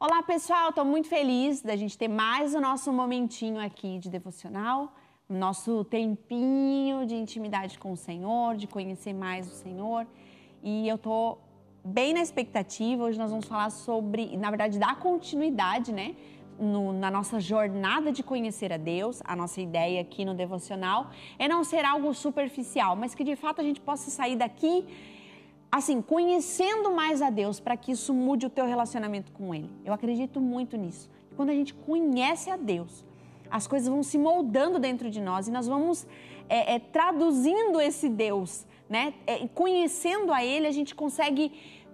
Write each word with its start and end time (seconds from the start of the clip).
Olá, 0.00 0.22
pessoal, 0.22 0.68
estou 0.68 0.84
muito 0.84 1.08
feliz 1.08 1.60
da 1.60 1.74
gente 1.74 1.98
ter 1.98 2.06
mais 2.06 2.54
o 2.54 2.60
nosso 2.60 2.92
momentinho 2.92 3.60
aqui 3.60 3.98
de 3.98 4.08
devocional, 4.08 4.94
nosso 5.28 5.82
tempinho 5.82 7.04
de 7.04 7.16
intimidade 7.16 7.76
com 7.80 7.90
o 7.90 7.96
Senhor, 7.96 8.54
de 8.54 8.68
conhecer 8.68 9.12
mais 9.12 9.48
o 9.48 9.50
Senhor. 9.50 10.06
E 10.62 10.86
eu 10.86 10.94
estou 10.94 11.40
bem 11.84 12.14
na 12.14 12.20
expectativa. 12.20 13.02
Hoje 13.02 13.18
nós 13.18 13.32
vamos 13.32 13.48
falar 13.48 13.70
sobre, 13.70 14.36
na 14.36 14.50
verdade, 14.50 14.78
dar 14.78 15.00
continuidade, 15.00 15.90
né? 15.90 16.14
No, 16.60 16.92
na 16.92 17.10
nossa 17.10 17.40
jornada 17.40 18.12
de 18.12 18.22
conhecer 18.22 18.72
a 18.72 18.76
Deus, 18.76 19.20
a 19.24 19.34
nossa 19.34 19.60
ideia 19.60 20.00
aqui 20.00 20.24
no 20.24 20.32
devocional 20.32 21.10
é 21.40 21.48
não 21.48 21.64
ser 21.64 21.84
algo 21.84 22.14
superficial, 22.14 22.94
mas 22.94 23.16
que 23.16 23.24
de 23.24 23.34
fato 23.34 23.60
a 23.60 23.64
gente 23.64 23.80
possa 23.80 24.12
sair 24.12 24.36
daqui 24.36 24.86
assim, 25.70 26.00
conhecendo 26.00 26.90
mais 26.90 27.20
a 27.20 27.30
Deus 27.30 27.60
para 27.60 27.76
que 27.76 27.92
isso 27.92 28.12
mude 28.14 28.46
o 28.46 28.50
teu 28.50 28.66
relacionamento 28.66 29.32
com 29.32 29.54
Ele. 29.54 29.70
Eu 29.84 29.92
acredito 29.92 30.40
muito 30.40 30.76
nisso. 30.76 31.10
Quando 31.36 31.50
a 31.50 31.54
gente 31.54 31.74
conhece 31.74 32.50
a 32.50 32.56
Deus, 32.56 33.04
as 33.50 33.66
coisas 33.66 33.88
vão 33.88 34.02
se 34.02 34.18
moldando 34.18 34.78
dentro 34.78 35.10
de 35.10 35.20
nós 35.20 35.48
e 35.48 35.50
nós 35.50 35.66
vamos 35.66 36.06
é, 36.48 36.74
é, 36.74 36.78
traduzindo 36.78 37.80
esse 37.80 38.08
Deus, 38.08 38.66
né? 38.88 39.14
É, 39.26 39.46
conhecendo 39.48 40.32
a 40.32 40.44
Ele, 40.44 40.66
a 40.66 40.70
gente 40.70 40.94
consegue 40.94 41.52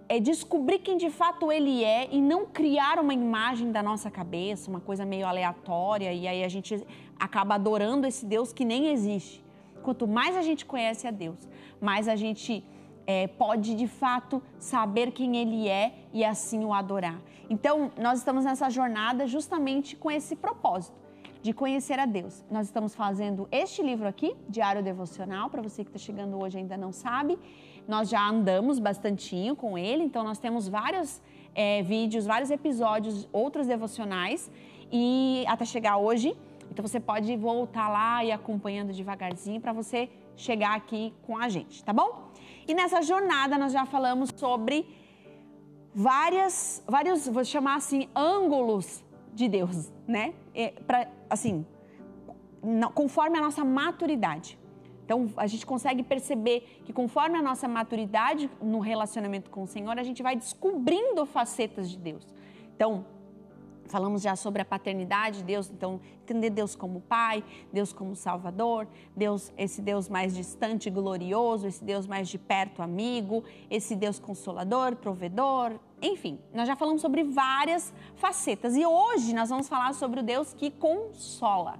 é, 0.08 0.20
descobrir 0.20 0.78
quem 0.78 0.96
de 0.96 1.10
fato 1.10 1.50
Ele 1.50 1.84
é 1.84 2.08
e 2.10 2.20
não 2.20 2.46
criar 2.46 2.98
uma 2.98 3.14
imagem 3.14 3.72
da 3.72 3.82
nossa 3.82 4.10
cabeça, 4.10 4.70
uma 4.70 4.80
coisa 4.80 5.04
meio 5.04 5.26
aleatória 5.26 6.12
e 6.12 6.26
aí 6.26 6.44
a 6.44 6.48
gente 6.48 6.84
acaba 7.18 7.54
adorando 7.54 8.06
esse 8.06 8.24
Deus 8.24 8.52
que 8.52 8.64
nem 8.64 8.88
existe. 8.88 9.42
Quanto 9.82 10.06
mais 10.06 10.36
a 10.36 10.42
gente 10.42 10.64
conhece 10.64 11.06
a 11.06 11.10
Deus, 11.10 11.48
mais 11.80 12.08
a 12.08 12.16
gente 12.16 12.64
é, 13.06 13.26
pode 13.26 13.74
de 13.74 13.86
fato 13.86 14.42
saber 14.58 15.12
quem 15.12 15.36
Ele 15.36 15.68
é 15.68 15.94
e 16.12 16.24
assim 16.24 16.64
o 16.64 16.72
adorar. 16.72 17.20
Então, 17.48 17.90
nós 17.98 18.18
estamos 18.18 18.44
nessa 18.44 18.70
jornada 18.70 19.26
justamente 19.26 19.96
com 19.96 20.10
esse 20.10 20.34
propósito 20.34 21.04
de 21.42 21.52
conhecer 21.52 21.98
a 21.98 22.06
Deus. 22.06 22.42
Nós 22.50 22.66
estamos 22.66 22.94
fazendo 22.94 23.46
este 23.52 23.82
livro 23.82 24.08
aqui, 24.08 24.34
Diário 24.48 24.82
Devocional, 24.82 25.50
para 25.50 25.60
você 25.60 25.84
que 25.84 25.90
está 25.90 25.98
chegando 25.98 26.42
hoje 26.42 26.56
e 26.56 26.60
ainda 26.60 26.76
não 26.76 26.90
sabe. 26.90 27.38
Nós 27.86 28.08
já 28.08 28.26
andamos 28.26 28.78
bastantinho 28.78 29.54
com 29.54 29.76
ele, 29.76 30.02
então 30.04 30.24
nós 30.24 30.38
temos 30.38 30.66
vários 30.66 31.20
é, 31.54 31.82
vídeos, 31.82 32.24
vários 32.24 32.50
episódios, 32.50 33.28
outros 33.30 33.66
devocionais 33.66 34.50
e 34.90 35.44
até 35.46 35.66
chegar 35.66 35.98
hoje. 35.98 36.34
Então 36.70 36.84
você 36.84 36.98
pode 36.98 37.36
voltar 37.36 37.90
lá 37.90 38.24
e 38.24 38.32
acompanhando 38.32 38.94
devagarzinho 38.94 39.60
para 39.60 39.74
você 39.74 40.08
chegar 40.34 40.74
aqui 40.74 41.12
com 41.26 41.36
a 41.36 41.50
gente, 41.50 41.84
tá 41.84 41.92
bom? 41.92 42.23
E 42.66 42.74
nessa 42.74 43.02
jornada 43.02 43.58
nós 43.58 43.72
já 43.72 43.84
falamos 43.84 44.30
sobre 44.36 44.86
várias, 45.94 46.82
vários, 46.86 47.28
vou 47.28 47.44
chamar 47.44 47.76
assim, 47.76 48.08
ângulos 48.14 49.04
de 49.32 49.48
Deus, 49.48 49.92
né? 50.06 50.34
É, 50.54 50.70
pra, 50.70 51.08
assim, 51.28 51.66
conforme 52.94 53.38
a 53.38 53.40
nossa 53.40 53.64
maturidade. 53.64 54.58
Então, 55.04 55.30
a 55.36 55.46
gente 55.46 55.66
consegue 55.66 56.02
perceber 56.02 56.80
que 56.84 56.92
conforme 56.92 57.36
a 57.36 57.42
nossa 57.42 57.68
maturidade 57.68 58.50
no 58.60 58.78
relacionamento 58.78 59.50
com 59.50 59.64
o 59.64 59.66
Senhor, 59.66 59.98
a 59.98 60.02
gente 60.02 60.22
vai 60.22 60.34
descobrindo 60.34 61.26
facetas 61.26 61.90
de 61.90 61.98
Deus. 61.98 62.26
Então, 62.74 63.04
Falamos 63.86 64.22
já 64.22 64.34
sobre 64.34 64.62
a 64.62 64.64
paternidade 64.64 65.38
de 65.38 65.44
Deus, 65.44 65.70
então 65.70 66.00
entender 66.22 66.50
Deus 66.50 66.74
como 66.74 67.00
Pai, 67.00 67.44
Deus 67.72 67.92
como 67.92 68.16
Salvador, 68.16 68.88
Deus, 69.14 69.52
esse 69.56 69.82
Deus 69.82 70.08
mais 70.08 70.34
distante 70.34 70.86
e 70.88 70.90
glorioso, 70.90 71.66
esse 71.66 71.84
Deus 71.84 72.06
mais 72.06 72.28
de 72.28 72.38
perto 72.38 72.82
amigo, 72.82 73.44
esse 73.70 73.94
Deus 73.94 74.18
consolador, 74.18 74.96
provedor, 74.96 75.78
enfim, 76.06 76.38
nós 76.52 76.68
já 76.68 76.76
falamos 76.76 77.00
sobre 77.00 77.24
várias 77.24 77.92
facetas 78.16 78.76
e 78.76 78.84
hoje 78.84 79.34
nós 79.34 79.48
vamos 79.48 79.68
falar 79.68 79.94
sobre 79.94 80.20
o 80.20 80.22
Deus 80.22 80.52
que 80.52 80.70
consola. 80.70 81.78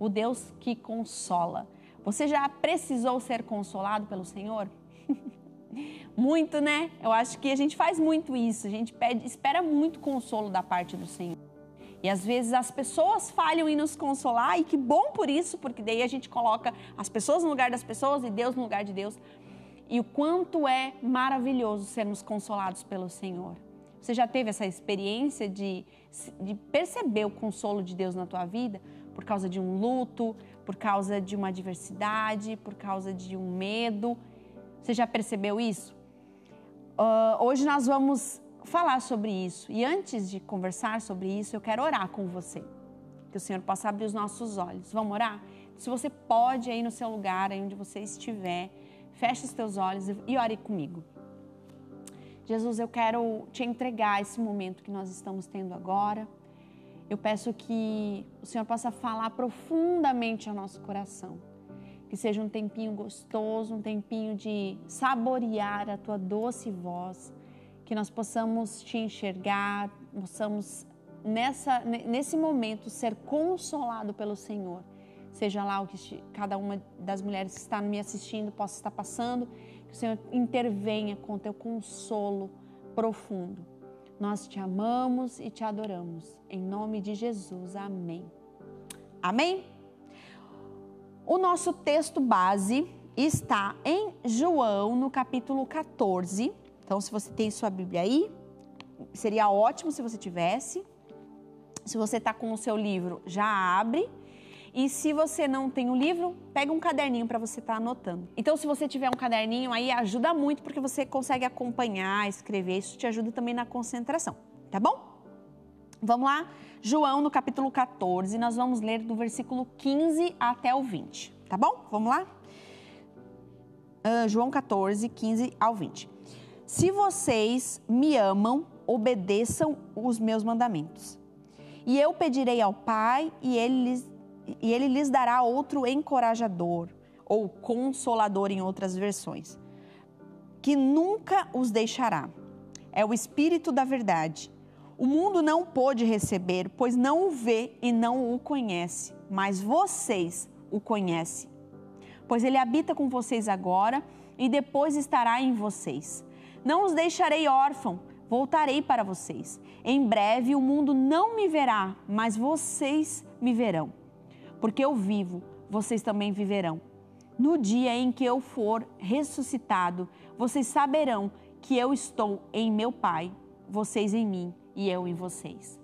O 0.00 0.08
Deus 0.08 0.52
que 0.58 0.74
consola. 0.74 1.68
Você 2.04 2.26
já 2.26 2.48
precisou 2.48 3.20
ser 3.20 3.44
consolado 3.44 4.06
pelo 4.06 4.24
Senhor? 4.24 4.68
Muito, 6.16 6.60
né? 6.60 6.90
Eu 7.00 7.12
acho 7.12 7.38
que 7.38 7.52
a 7.52 7.56
gente 7.56 7.76
faz 7.76 7.98
muito 7.98 8.36
isso. 8.36 8.66
A 8.66 8.70
gente 8.70 8.92
pede, 8.92 9.24
espera 9.26 9.62
muito 9.62 9.98
consolo 10.00 10.50
da 10.50 10.62
parte 10.62 10.96
do 10.96 11.06
Senhor. 11.06 11.38
E 12.02 12.08
às 12.08 12.24
vezes 12.24 12.52
as 12.52 12.70
pessoas 12.70 13.30
falham 13.30 13.68
em 13.68 13.76
nos 13.76 13.94
consolar, 13.94 14.58
e 14.58 14.64
que 14.64 14.76
bom 14.76 15.12
por 15.12 15.30
isso, 15.30 15.56
porque 15.56 15.82
daí 15.82 16.02
a 16.02 16.06
gente 16.06 16.28
coloca 16.28 16.74
as 16.96 17.08
pessoas 17.08 17.44
no 17.44 17.50
lugar 17.50 17.70
das 17.70 17.84
pessoas 17.84 18.24
e 18.24 18.30
Deus 18.30 18.56
no 18.56 18.62
lugar 18.62 18.82
de 18.82 18.92
Deus. 18.92 19.16
E 19.88 20.00
o 20.00 20.04
quanto 20.04 20.66
é 20.66 20.94
maravilhoso 21.02 21.84
sermos 21.84 22.20
consolados 22.20 22.82
pelo 22.82 23.08
Senhor. 23.08 23.56
Você 24.00 24.14
já 24.14 24.26
teve 24.26 24.50
essa 24.50 24.66
experiência 24.66 25.48
de, 25.48 25.86
de 26.40 26.56
perceber 26.56 27.24
o 27.24 27.30
consolo 27.30 27.80
de 27.80 27.94
Deus 27.94 28.16
na 28.16 28.26
tua 28.26 28.44
vida 28.44 28.80
por 29.14 29.22
causa 29.24 29.48
de 29.48 29.60
um 29.60 29.78
luto, 29.78 30.34
por 30.66 30.74
causa 30.74 31.20
de 31.20 31.36
uma 31.36 31.48
adversidade, 31.48 32.56
por 32.56 32.74
causa 32.74 33.14
de 33.14 33.36
um 33.36 33.56
medo? 33.56 34.18
Você 34.82 34.92
já 34.92 35.06
percebeu 35.06 35.60
isso? 35.60 35.94
Uh, 36.98 37.44
hoje 37.44 37.64
nós 37.64 37.86
vamos 37.86 38.41
falar 38.64 39.00
sobre 39.00 39.30
isso. 39.30 39.70
E 39.70 39.84
antes 39.84 40.30
de 40.30 40.40
conversar 40.40 41.00
sobre 41.00 41.28
isso, 41.28 41.54
eu 41.54 41.60
quero 41.60 41.82
orar 41.82 42.08
com 42.08 42.26
você. 42.26 42.62
Que 43.30 43.36
o 43.36 43.40
Senhor 43.40 43.60
possa 43.62 43.88
abrir 43.88 44.04
os 44.04 44.12
nossos 44.12 44.58
olhos. 44.58 44.92
Vamos 44.92 45.12
orar? 45.12 45.42
Se 45.76 45.88
você 45.88 46.10
pode 46.10 46.70
aí 46.70 46.82
no 46.82 46.90
seu 46.90 47.08
lugar, 47.08 47.50
aí 47.50 47.60
onde 47.60 47.74
você 47.74 48.00
estiver, 48.00 48.70
feche 49.12 49.44
os 49.44 49.52
teus 49.52 49.76
olhos 49.76 50.08
e 50.26 50.36
ore 50.36 50.56
comigo. 50.56 51.02
Jesus, 52.44 52.78
eu 52.78 52.88
quero 52.88 53.46
te 53.52 53.64
entregar 53.64 54.20
esse 54.20 54.40
momento 54.40 54.82
que 54.82 54.90
nós 54.90 55.08
estamos 55.10 55.46
tendo 55.46 55.72
agora. 55.74 56.28
Eu 57.08 57.16
peço 57.16 57.52
que 57.52 58.26
o 58.42 58.46
Senhor 58.46 58.64
possa 58.64 58.90
falar 58.90 59.30
profundamente 59.30 60.48
ao 60.48 60.54
nosso 60.54 60.80
coração 60.80 61.38
que 62.12 62.16
seja 62.18 62.42
um 62.42 62.48
tempinho 62.48 62.92
gostoso, 62.92 63.74
um 63.74 63.80
tempinho 63.80 64.34
de 64.36 64.76
saborear 64.86 65.88
a 65.88 65.96
tua 65.96 66.18
doce 66.18 66.70
voz, 66.70 67.32
que 67.84 67.94
nós 67.94 68.10
possamos 68.10 68.82
te 68.82 68.98
enxergar, 68.98 69.90
possamos 70.12 70.86
nessa, 71.24 71.80
nesse 71.80 72.36
momento 72.36 72.90
ser 72.90 73.14
consolado 73.14 74.12
pelo 74.14 74.36
Senhor. 74.36 74.82
Seja 75.32 75.64
lá 75.64 75.80
o 75.80 75.86
que 75.86 76.22
cada 76.32 76.58
uma 76.58 76.82
das 76.98 77.22
mulheres 77.22 77.54
que 77.54 77.60
está 77.60 77.80
me 77.80 77.98
assistindo 77.98 78.52
possa 78.52 78.76
estar 78.76 78.90
passando, 78.90 79.46
que 79.86 79.92
o 79.92 79.96
Senhor 79.96 80.18
intervenha 80.30 81.16
com 81.16 81.34
o 81.34 81.38
teu 81.38 81.54
consolo 81.54 82.50
profundo. 82.94 83.66
Nós 84.20 84.46
te 84.46 84.60
amamos 84.60 85.40
e 85.40 85.50
te 85.50 85.64
adoramos. 85.64 86.36
Em 86.48 86.62
nome 86.62 87.00
de 87.00 87.14
Jesus. 87.14 87.74
Amém. 87.74 88.30
Amém? 89.22 89.64
O 91.26 91.38
nosso 91.38 91.72
texto 91.72 92.20
base 92.20 92.86
está 93.16 93.74
em 93.84 94.12
João, 94.24 94.96
no 94.96 95.10
capítulo 95.10 95.66
14. 95.66 96.52
Então, 96.84 97.00
se 97.00 97.10
você 97.10 97.30
tem 97.30 97.50
sua 97.50 97.70
Bíblia 97.70 98.02
aí, 98.02 98.30
seria 99.12 99.50
ótimo 99.50 99.90
se 99.90 100.02
você 100.02 100.16
tivesse. 100.16 100.84
Se 101.84 101.96
você 101.96 102.18
está 102.18 102.32
com 102.32 102.52
o 102.52 102.56
seu 102.56 102.76
livro, 102.76 103.22
já 103.26 103.44
abre. 103.44 104.08
E 104.74 104.88
se 104.88 105.12
você 105.12 105.46
não 105.46 105.68
tem 105.68 105.90
o 105.90 105.94
livro, 105.94 106.34
pega 106.54 106.72
um 106.72 106.80
caderninho 106.80 107.26
para 107.26 107.38
você 107.38 107.60
estar 107.60 107.74
tá 107.74 107.76
anotando. 107.78 108.26
Então, 108.36 108.56
se 108.56 108.66
você 108.66 108.88
tiver 108.88 109.08
um 109.08 109.16
caderninho 109.16 109.70
aí, 109.70 109.90
ajuda 109.90 110.32
muito 110.32 110.62
porque 110.62 110.80
você 110.80 111.04
consegue 111.04 111.44
acompanhar, 111.44 112.26
escrever. 112.28 112.78
Isso 112.78 112.96
te 112.96 113.06
ajuda 113.06 113.30
também 113.30 113.52
na 113.52 113.66
concentração, 113.66 114.34
tá 114.70 114.80
bom? 114.80 115.12
Vamos 116.00 116.26
lá? 116.26 116.48
João, 116.80 117.20
no 117.20 117.30
capítulo 117.30 117.70
14, 117.70 118.36
nós 118.38 118.56
vamos 118.56 118.80
ler 118.80 119.00
do 119.00 119.14
versículo 119.14 119.68
15 119.76 120.34
até 120.40 120.74
o 120.74 120.82
20, 120.82 121.32
tá 121.48 121.56
bom? 121.56 121.86
Vamos 121.90 122.08
lá? 122.08 122.26
Uh, 124.04 124.28
João 124.28 124.50
14, 124.50 125.08
15 125.08 125.52
ao 125.60 125.76
20. 125.76 126.11
Se 126.72 126.90
vocês 126.90 127.82
me 127.86 128.16
amam, 128.16 128.66
obedeçam 128.86 129.76
os 129.94 130.18
meus 130.18 130.42
mandamentos. 130.42 131.18
E 131.84 132.00
eu 132.00 132.14
pedirei 132.14 132.62
ao 132.62 132.72
Pai, 132.72 133.30
e 133.42 133.58
ele 133.58 133.84
lhes, 133.84 134.10
e 134.58 134.72
ele 134.72 134.88
lhes 134.88 135.10
dará 135.10 135.42
outro 135.42 135.86
encorajador, 135.86 136.88
ou 137.26 137.46
consolador 137.46 138.50
em 138.50 138.62
outras 138.62 138.96
versões, 138.96 139.58
que 140.62 140.74
nunca 140.74 141.46
os 141.52 141.70
deixará. 141.70 142.30
É 142.90 143.04
o 143.04 143.12
Espírito 143.12 143.70
da 143.70 143.84
Verdade 143.84 144.50
o 144.96 145.06
mundo 145.06 145.42
não 145.42 145.66
pôde 145.66 146.06
receber, 146.06 146.70
pois 146.70 146.96
não 146.96 147.26
o 147.26 147.30
vê 147.30 147.72
e 147.82 147.92
não 147.92 148.32
o 148.32 148.38
conhece, 148.38 149.12
mas 149.28 149.60
vocês 149.60 150.48
o 150.70 150.80
conhecem. 150.80 151.50
Pois 152.26 152.42
ele 152.42 152.56
habita 152.56 152.94
com 152.94 153.10
vocês 153.10 153.46
agora 153.46 154.02
e 154.38 154.48
depois 154.48 154.96
estará 154.96 155.42
em 155.42 155.52
vocês. 155.52 156.24
Não 156.64 156.84
os 156.84 156.92
deixarei 156.92 157.48
órfão, 157.48 158.00
voltarei 158.28 158.80
para 158.80 159.02
vocês. 159.02 159.60
Em 159.84 160.06
breve 160.06 160.54
o 160.54 160.60
mundo 160.60 160.94
não 160.94 161.34
me 161.34 161.48
verá, 161.48 161.96
mas 162.08 162.36
vocês 162.36 163.24
me 163.40 163.52
verão. 163.52 163.92
Porque 164.60 164.84
eu 164.84 164.94
vivo, 164.94 165.42
vocês 165.68 166.02
também 166.02 166.32
viverão. 166.32 166.80
No 167.38 167.58
dia 167.58 167.94
em 167.96 168.12
que 168.12 168.24
eu 168.24 168.40
for 168.40 168.86
ressuscitado, 168.98 170.08
vocês 170.38 170.66
saberão 170.66 171.32
que 171.60 171.76
eu 171.76 171.92
estou 171.92 172.42
em 172.52 172.70
meu 172.70 172.92
Pai, 172.92 173.32
vocês 173.68 174.14
em 174.14 174.26
mim 174.26 174.54
e 174.76 174.88
eu 174.88 175.08
em 175.08 175.14
vocês. 175.14 175.80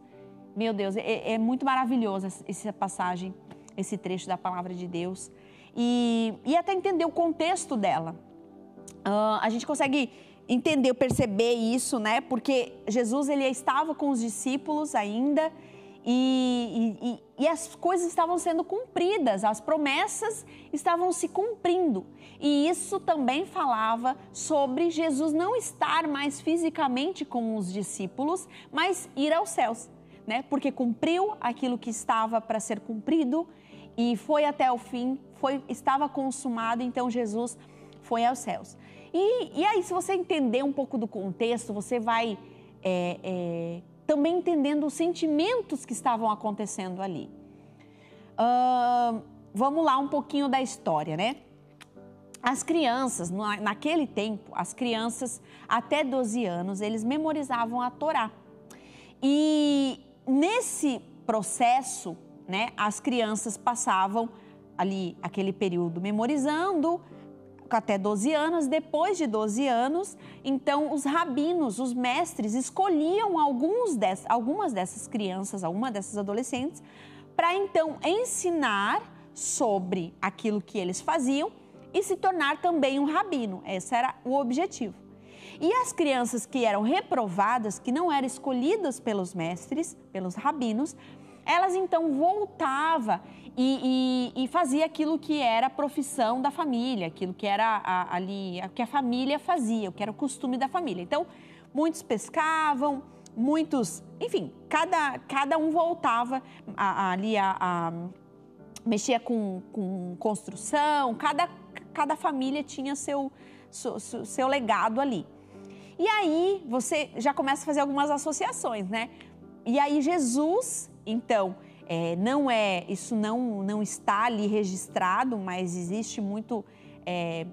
Meu 0.54 0.72
Deus, 0.72 0.96
é, 0.96 1.32
é 1.32 1.38
muito 1.38 1.64
maravilhoso 1.64 2.26
essa 2.46 2.72
passagem, 2.72 3.34
esse 3.76 3.96
trecho 3.96 4.26
da 4.26 4.36
palavra 4.36 4.74
de 4.74 4.86
Deus. 4.86 5.30
E, 5.76 6.34
e 6.44 6.56
até 6.56 6.72
entender 6.72 7.04
o 7.04 7.10
contexto 7.10 7.76
dela. 7.76 8.16
Uh, 9.06 9.38
a 9.40 9.48
gente 9.48 9.66
consegue 9.66 10.10
entender, 10.48 10.94
perceber 10.94 11.52
isso, 11.52 11.98
né? 11.98 12.20
Porque 12.20 12.72
Jesus 12.88 13.28
ele 13.28 13.44
estava 13.44 13.94
com 13.94 14.10
os 14.10 14.20
discípulos 14.20 14.94
ainda 14.94 15.52
e, 16.10 16.96
e, 17.02 17.42
e, 17.44 17.48
as 17.48 17.74
coisas 17.76 18.06
estavam 18.06 18.38
sendo 18.38 18.64
cumpridas, 18.64 19.44
as 19.44 19.60
promessas 19.60 20.46
estavam 20.72 21.12
se 21.12 21.28
cumprindo. 21.28 22.06
E 22.40 22.66
isso 22.66 22.98
também 22.98 23.44
falava 23.44 24.16
sobre 24.32 24.90
Jesus 24.90 25.34
não 25.34 25.54
estar 25.54 26.08
mais 26.08 26.40
fisicamente 26.40 27.26
com 27.26 27.56
os 27.56 27.70
discípulos, 27.70 28.48
mas 28.72 29.06
ir 29.14 29.34
aos 29.34 29.50
céus, 29.50 29.90
né? 30.26 30.42
Porque 30.48 30.72
cumpriu 30.72 31.36
aquilo 31.40 31.76
que 31.76 31.90
estava 31.90 32.40
para 32.40 32.58
ser 32.58 32.80
cumprido 32.80 33.46
e 33.94 34.16
foi 34.16 34.46
até 34.46 34.72
o 34.72 34.78
fim, 34.78 35.18
foi, 35.34 35.62
estava 35.68 36.08
consumado, 36.08 36.82
então 36.82 37.10
Jesus 37.10 37.58
foi 38.00 38.24
aos 38.24 38.38
céus. 38.38 38.78
E, 39.12 39.60
e 39.60 39.64
aí, 39.64 39.82
se 39.82 39.92
você 39.92 40.14
entender 40.14 40.62
um 40.62 40.72
pouco 40.72 40.98
do 40.98 41.06
contexto, 41.06 41.72
você 41.72 41.98
vai 41.98 42.38
é, 42.82 43.18
é, 43.22 43.82
também 44.06 44.38
entendendo 44.38 44.86
os 44.86 44.94
sentimentos 44.94 45.84
que 45.84 45.92
estavam 45.92 46.30
acontecendo 46.30 47.02
ali. 47.02 47.30
Uh, 48.38 49.20
vamos 49.52 49.84
lá 49.84 49.98
um 49.98 50.08
pouquinho 50.08 50.48
da 50.48 50.62
história, 50.62 51.16
né? 51.16 51.36
As 52.40 52.62
crianças, 52.62 53.30
naquele 53.30 54.06
tempo, 54.06 54.52
as 54.54 54.72
crianças 54.72 55.42
até 55.68 56.04
12 56.04 56.46
anos, 56.46 56.80
eles 56.80 57.02
memorizavam 57.02 57.80
a 57.80 57.90
Torá. 57.90 58.30
E 59.20 60.00
nesse 60.24 61.00
processo, 61.26 62.16
né, 62.46 62.68
as 62.76 63.00
crianças 63.00 63.56
passavam 63.56 64.28
ali 64.76 65.16
aquele 65.20 65.52
período 65.52 66.00
memorizando, 66.00 67.00
até 67.76 67.98
12 67.98 68.32
anos. 68.32 68.66
Depois 68.66 69.18
de 69.18 69.26
12 69.26 69.66
anos, 69.68 70.16
então 70.44 70.92
os 70.92 71.04
rabinos, 71.04 71.78
os 71.78 71.92
mestres, 71.92 72.54
escolhiam 72.54 73.38
alguns 73.38 73.96
des, 73.96 74.24
algumas 74.28 74.72
dessas 74.72 75.06
crianças, 75.06 75.62
algumas 75.62 75.92
dessas 75.92 76.16
adolescentes, 76.16 76.82
para 77.36 77.54
então 77.54 77.96
ensinar 78.04 79.02
sobre 79.32 80.14
aquilo 80.20 80.60
que 80.60 80.78
eles 80.78 81.00
faziam 81.00 81.52
e 81.92 82.02
se 82.02 82.16
tornar 82.16 82.60
também 82.60 82.98
um 82.98 83.04
rabino. 83.04 83.62
Esse 83.66 83.94
era 83.94 84.14
o 84.24 84.36
objetivo. 84.36 84.94
E 85.60 85.72
as 85.72 85.92
crianças 85.92 86.46
que 86.46 86.64
eram 86.64 86.82
reprovadas, 86.82 87.78
que 87.78 87.90
não 87.90 88.12
eram 88.12 88.26
escolhidas 88.26 89.00
pelos 89.00 89.34
mestres, 89.34 89.96
pelos 90.12 90.34
rabinos, 90.34 90.94
elas 91.48 91.74
então 91.74 92.12
voltavam 92.12 93.18
e, 93.56 94.32
e, 94.36 94.44
e 94.44 94.48
fazia 94.48 94.84
aquilo 94.84 95.18
que 95.18 95.40
era 95.40 95.66
a 95.66 95.70
profissão 95.70 96.40
da 96.40 96.50
família, 96.50 97.06
aquilo 97.06 97.32
que 97.32 97.46
era 97.46 97.80
a, 97.82 98.14
ali, 98.14 98.60
a, 98.60 98.68
que 98.68 98.82
a 98.82 98.86
família 98.86 99.38
fazia, 99.38 99.88
o 99.88 99.92
que 99.92 100.02
era 100.02 100.12
o 100.12 100.14
costume 100.14 100.58
da 100.58 100.68
família. 100.68 101.02
Então, 101.02 101.26
muitos 101.74 102.02
pescavam, 102.02 103.02
muitos, 103.34 104.02
enfim, 104.20 104.52
cada, 104.68 105.18
cada 105.20 105.58
um 105.58 105.70
voltava 105.70 106.42
a, 106.76 107.12
ali 107.12 107.36
a, 107.36 107.56
a 107.58 107.92
mexia 108.84 109.18
com, 109.18 109.62
com 109.72 110.16
construção, 110.20 111.14
cada, 111.14 111.48
cada 111.92 112.14
família 112.14 112.62
tinha 112.62 112.94
seu, 112.94 113.32
seu, 113.70 113.98
seu 113.98 114.46
legado 114.46 115.00
ali. 115.00 115.26
E 115.98 116.06
aí 116.06 116.64
você 116.68 117.10
já 117.16 117.34
começa 117.34 117.62
a 117.62 117.66
fazer 117.66 117.80
algumas 117.80 118.08
associações, 118.08 118.88
né? 118.88 119.10
E 119.66 119.78
aí 119.78 120.00
Jesus 120.00 120.88
então, 121.10 121.56
é, 121.88 122.14
não 122.16 122.50
é, 122.50 122.84
isso 122.88 123.16
não, 123.16 123.62
não 123.62 123.82
está 123.82 124.24
ali 124.24 124.46
registrado, 124.46 125.38
mas 125.38 125.74
existe 125.74 126.20
muito 126.20 126.62
é, 127.06 127.46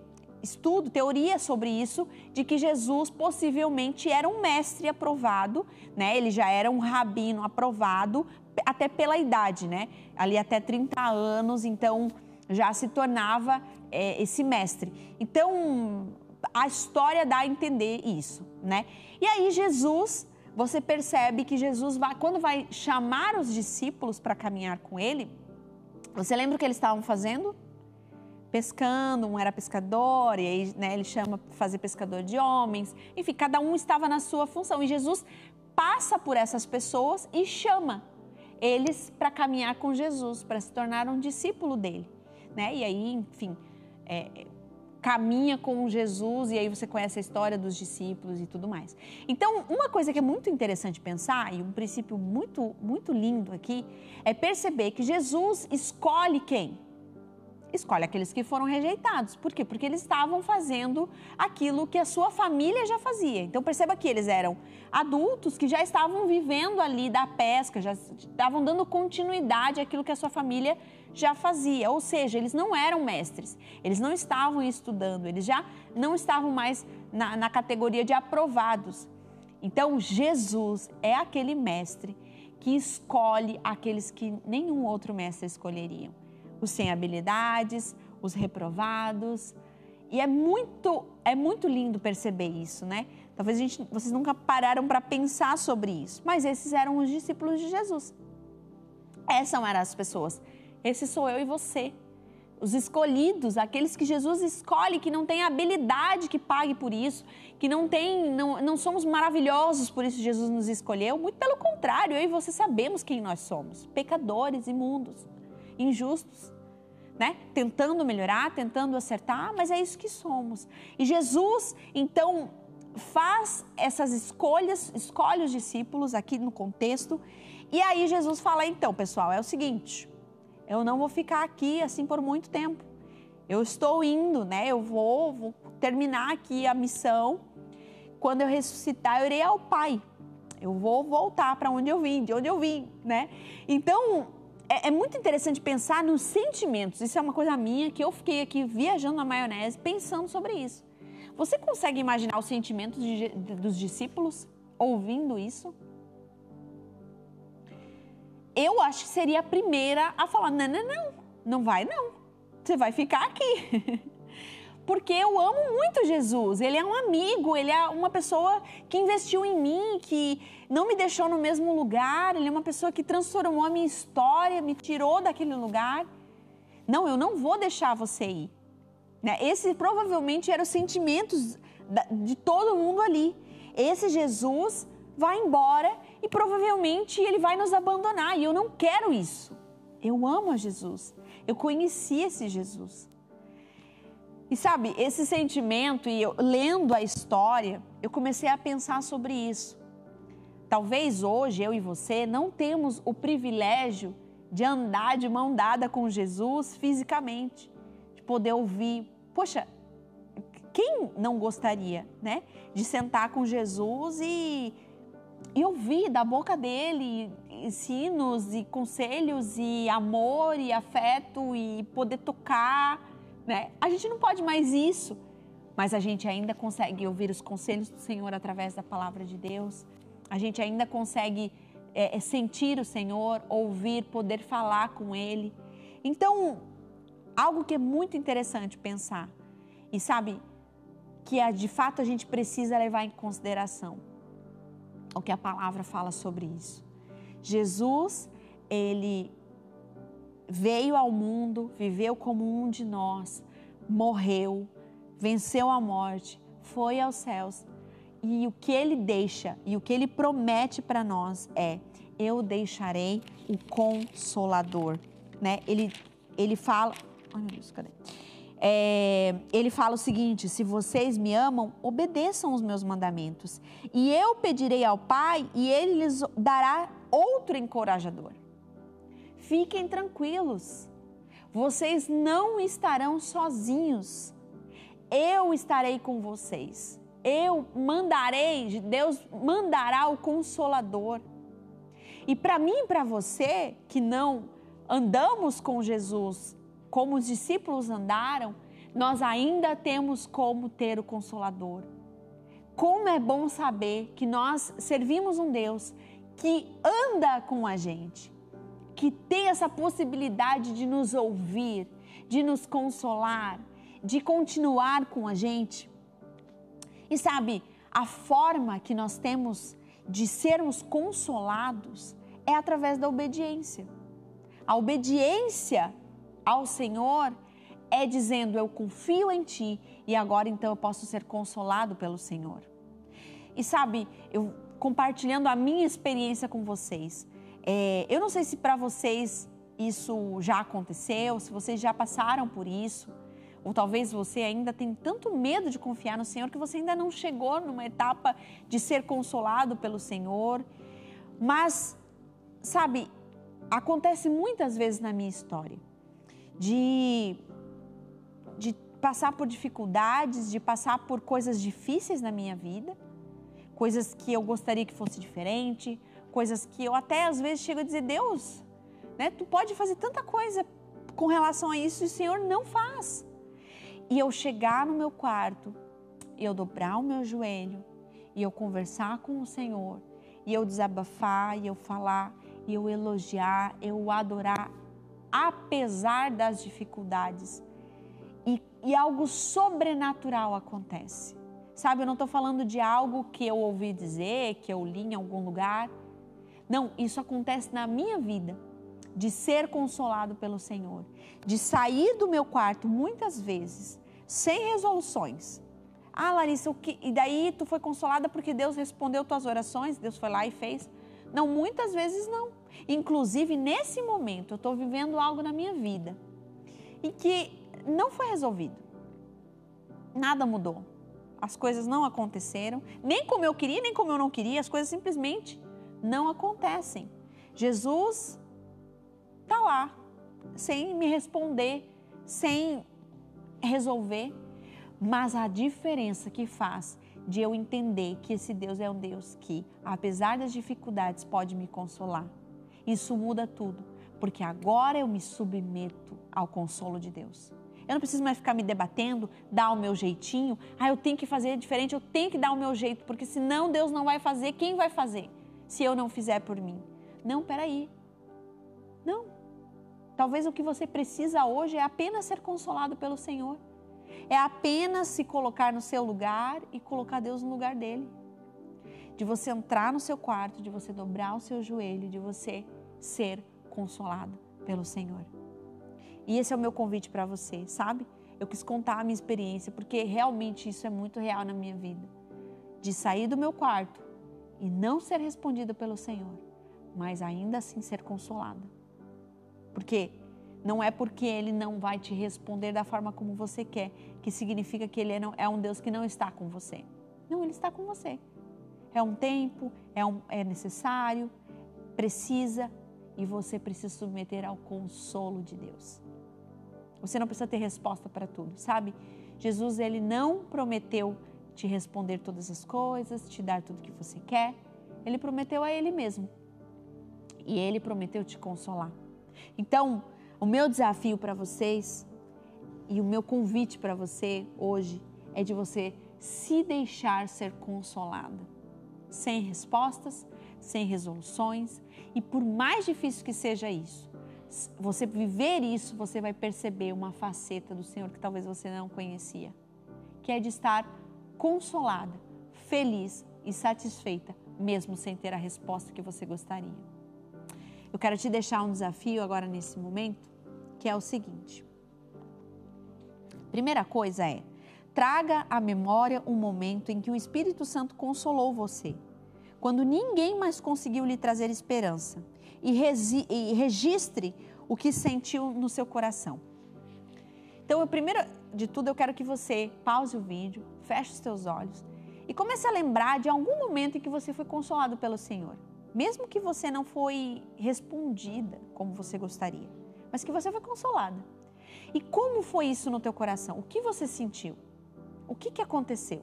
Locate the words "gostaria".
211.38-212.08, 364.44-364.86, 546.26-546.74, 579.18-579.70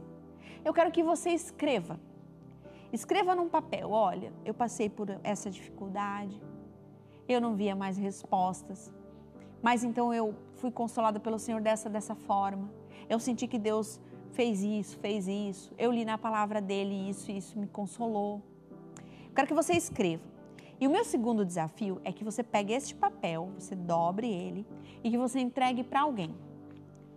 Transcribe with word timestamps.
Eu 0.65 0.73
quero 0.73 0.93
que 0.93 1.03
você 1.03 1.31
escreva 1.31 1.99
Escreva 2.93 3.35
num 3.35 3.49
papel: 3.49 3.91
olha, 3.91 4.33
eu 4.45 4.53
passei 4.53 4.89
por 4.91 5.09
essa 5.25 5.51
dificuldade, 5.51 6.41
eu 7.27 7.41
não 7.41 7.57
via 7.57 7.75
mais 7.75 7.97
respostas, 7.97 8.93
mas 9.63 9.85
então 9.85 10.13
eu 10.13 10.35
fui 10.55 10.71
consolada 10.71 11.21
pelo 11.21 11.39
Senhor 11.39 11.61
dessa 11.61 11.89
dessa 11.89 12.15
forma. 12.15 12.71
Eu 13.09 13.19
senti 13.19 13.47
que 13.47 13.59
Deus 13.59 14.01
fez 14.33 14.63
isso, 14.63 14.99
fez 14.99 15.29
isso. 15.29 15.73
Eu 15.79 15.91
li 15.91 16.05
na 16.05 16.19
palavra 16.19 16.61
dele 16.61 17.09
isso 17.09 17.31
e 17.31 17.37
isso 17.37 17.59
me 17.59 17.67
consolou. 17.67 18.43
Eu 19.29 19.35
quero 19.35 19.47
que 19.47 19.55
você 19.55 19.75
escreva. 19.75 20.33
E 20.81 20.87
o 20.87 20.91
meu 20.91 21.05
segundo 21.05 21.45
desafio 21.45 22.01
é 22.03 22.13
que 22.13 22.25
você 22.25 22.43
pegue 22.43 22.73
este 22.73 22.95
papel, 22.95 23.53
você 23.57 23.75
dobre 23.75 24.29
ele 24.29 24.67
e 25.05 25.11
que 25.11 25.17
você 25.17 25.39
entregue 25.39 25.85
para 25.85 26.01
alguém. 26.01 26.35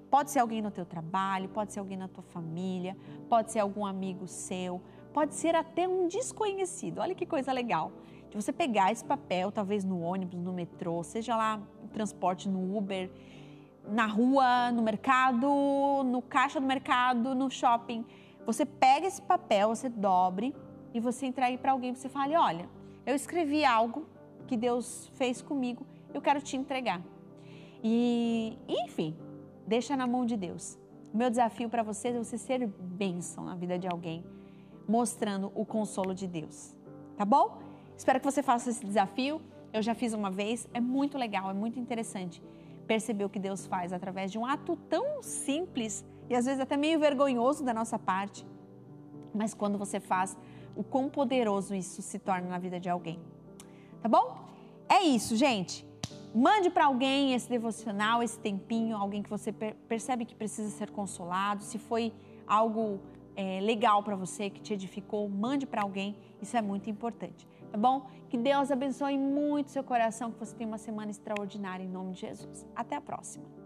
Pode 0.10 0.30
ser 0.30 0.40
alguém 0.40 0.62
no 0.62 0.70
teu 0.70 0.86
trabalho, 0.86 1.50
pode 1.50 1.74
ser 1.74 1.80
alguém 1.80 1.98
na 1.98 2.08
tua 2.08 2.24
família, 2.24 2.96
pode 3.28 3.52
ser 3.52 3.60
algum 3.60 3.84
amigo 3.84 4.28
seu, 4.28 4.82
pode 5.12 5.34
ser 5.34 5.56
até 5.56 5.88
um 5.88 6.08
desconhecido. 6.08 7.00
Olha 7.00 7.16
que 7.16 7.26
coisa 7.26 7.52
legal. 7.52 7.92
De 8.36 8.44
você 8.44 8.52
pegar 8.52 8.92
esse 8.92 9.06
papel, 9.06 9.50
talvez 9.50 9.86
no 9.86 10.02
ônibus, 10.02 10.38
no 10.38 10.52
metrô, 10.52 11.02
seja 11.04 11.38
lá 11.38 11.56
no 11.82 11.88
transporte, 11.88 12.50
no 12.50 12.76
Uber, 12.78 13.10
na 13.88 14.06
rua, 14.06 14.74
no 14.74 14.82
mercado, 14.82 15.48
no 16.04 16.22
caixa 16.22 16.60
do 16.60 16.68
mercado, 16.68 17.34
no 17.34 17.50
shopping. 17.50 18.04
Você 18.46 18.66
pega 18.66 19.08
esse 19.08 19.22
papel, 19.22 19.70
você 19.70 19.88
dobre 19.88 20.54
e 20.94 21.00
você 21.00 21.26
entregue 21.26 21.58
para 21.58 21.72
alguém. 21.72 21.96
Você 21.96 22.10
fala: 22.10 22.38
Olha, 22.38 22.70
eu 23.06 23.16
escrevi 23.16 23.64
algo 23.64 24.06
que 24.46 24.58
Deus 24.58 25.10
fez 25.14 25.42
comigo, 25.42 25.88
eu 26.14 26.22
quero 26.22 26.42
te 26.42 26.58
entregar. 26.58 27.02
E, 27.82 28.60
enfim, 28.68 29.16
deixa 29.66 29.96
na 29.96 30.06
mão 30.06 30.26
de 30.26 30.36
Deus. 30.36 30.78
O 31.14 31.18
meu 31.18 31.30
desafio 31.30 31.70
para 31.70 31.84
você 31.84 32.10
é 32.10 32.18
você 32.22 32.38
ser 32.38 32.68
bênção 32.68 33.46
na 33.46 33.56
vida 33.56 33.80
de 33.80 33.88
alguém 33.88 34.26
mostrando 34.86 35.54
o 35.56 35.66
consolo 35.66 36.14
de 36.14 36.28
Deus. 36.28 36.76
Tá 37.16 37.24
bom? 37.24 37.65
Espero 37.98 38.20
que 38.20 38.26
você 38.26 38.44
faça 38.44 38.70
esse 38.70 38.86
desafio. 38.86 39.42
Eu 39.72 39.82
já 39.82 39.94
fiz 39.94 40.14
uma 40.14 40.32
vez, 40.32 40.68
é 40.74 40.80
muito 40.80 41.18
legal, 41.18 41.50
é 41.50 41.54
muito 41.54 41.80
interessante 41.80 42.42
perceber 42.88 43.26
o 43.26 43.30
que 43.30 43.40
Deus 43.40 43.66
faz 43.66 43.92
através 43.92 44.32
de 44.32 44.38
um 44.38 44.46
ato 44.46 44.76
tão 44.90 45.22
simples 45.22 46.06
e 46.30 46.36
às 46.36 46.46
vezes 46.46 46.60
até 46.60 46.78
meio 46.78 47.00
vergonhoso 47.00 47.64
da 47.64 47.74
nossa 47.74 47.98
parte. 47.98 48.46
Mas 49.34 49.54
quando 49.54 49.78
você 49.78 50.00
faz, 50.00 50.38
o 50.76 50.84
quão 50.84 51.10
poderoso 51.10 51.74
isso 51.74 52.02
se 52.02 52.20
torna 52.20 52.48
na 52.48 52.58
vida 52.58 52.80
de 52.80 52.90
alguém. 52.90 53.20
Tá 54.02 54.10
bom? 54.10 54.38
É 54.88 55.02
isso, 55.04 55.36
gente. 55.36 55.86
Mande 56.34 56.70
para 56.70 56.86
alguém 56.86 57.34
esse 57.34 57.50
devocional, 57.50 58.22
esse 58.22 58.38
tempinho, 58.38 58.98
alguém 58.98 59.24
que 59.24 59.30
você 59.30 59.52
percebe 59.52 60.26
que 60.26 60.36
precisa 60.36 60.70
ser 60.70 60.92
consolado. 60.92 61.64
Se 61.64 61.78
foi 61.78 62.14
algo 62.46 63.00
é, 63.36 63.60
legal 63.62 64.04
para 64.04 64.16
você, 64.16 64.50
que 64.50 64.62
te 64.62 64.74
edificou, 64.74 65.28
mande 65.30 65.66
para 65.66 65.82
alguém. 65.82 66.16
Isso 66.42 66.56
é 66.56 66.62
muito 66.62 66.90
importante, 66.90 67.48
tá 67.72 67.78
bom? 67.78 68.08
Que 68.30 68.38
Deus 68.38 68.72
abençoe 68.72 69.18
muito 69.18 69.72
seu 69.72 69.84
coração, 69.84 70.32
que 70.32 70.40
você 70.40 70.56
tenha 70.56 70.68
uma 70.68 70.78
semana 70.78 71.12
extraordinária 71.12 71.84
em 71.84 71.90
nome 71.90 72.14
de 72.14 72.22
Jesus. 72.22 72.66
Até 72.76 72.96
a 72.96 73.02
próxima. 73.02 73.65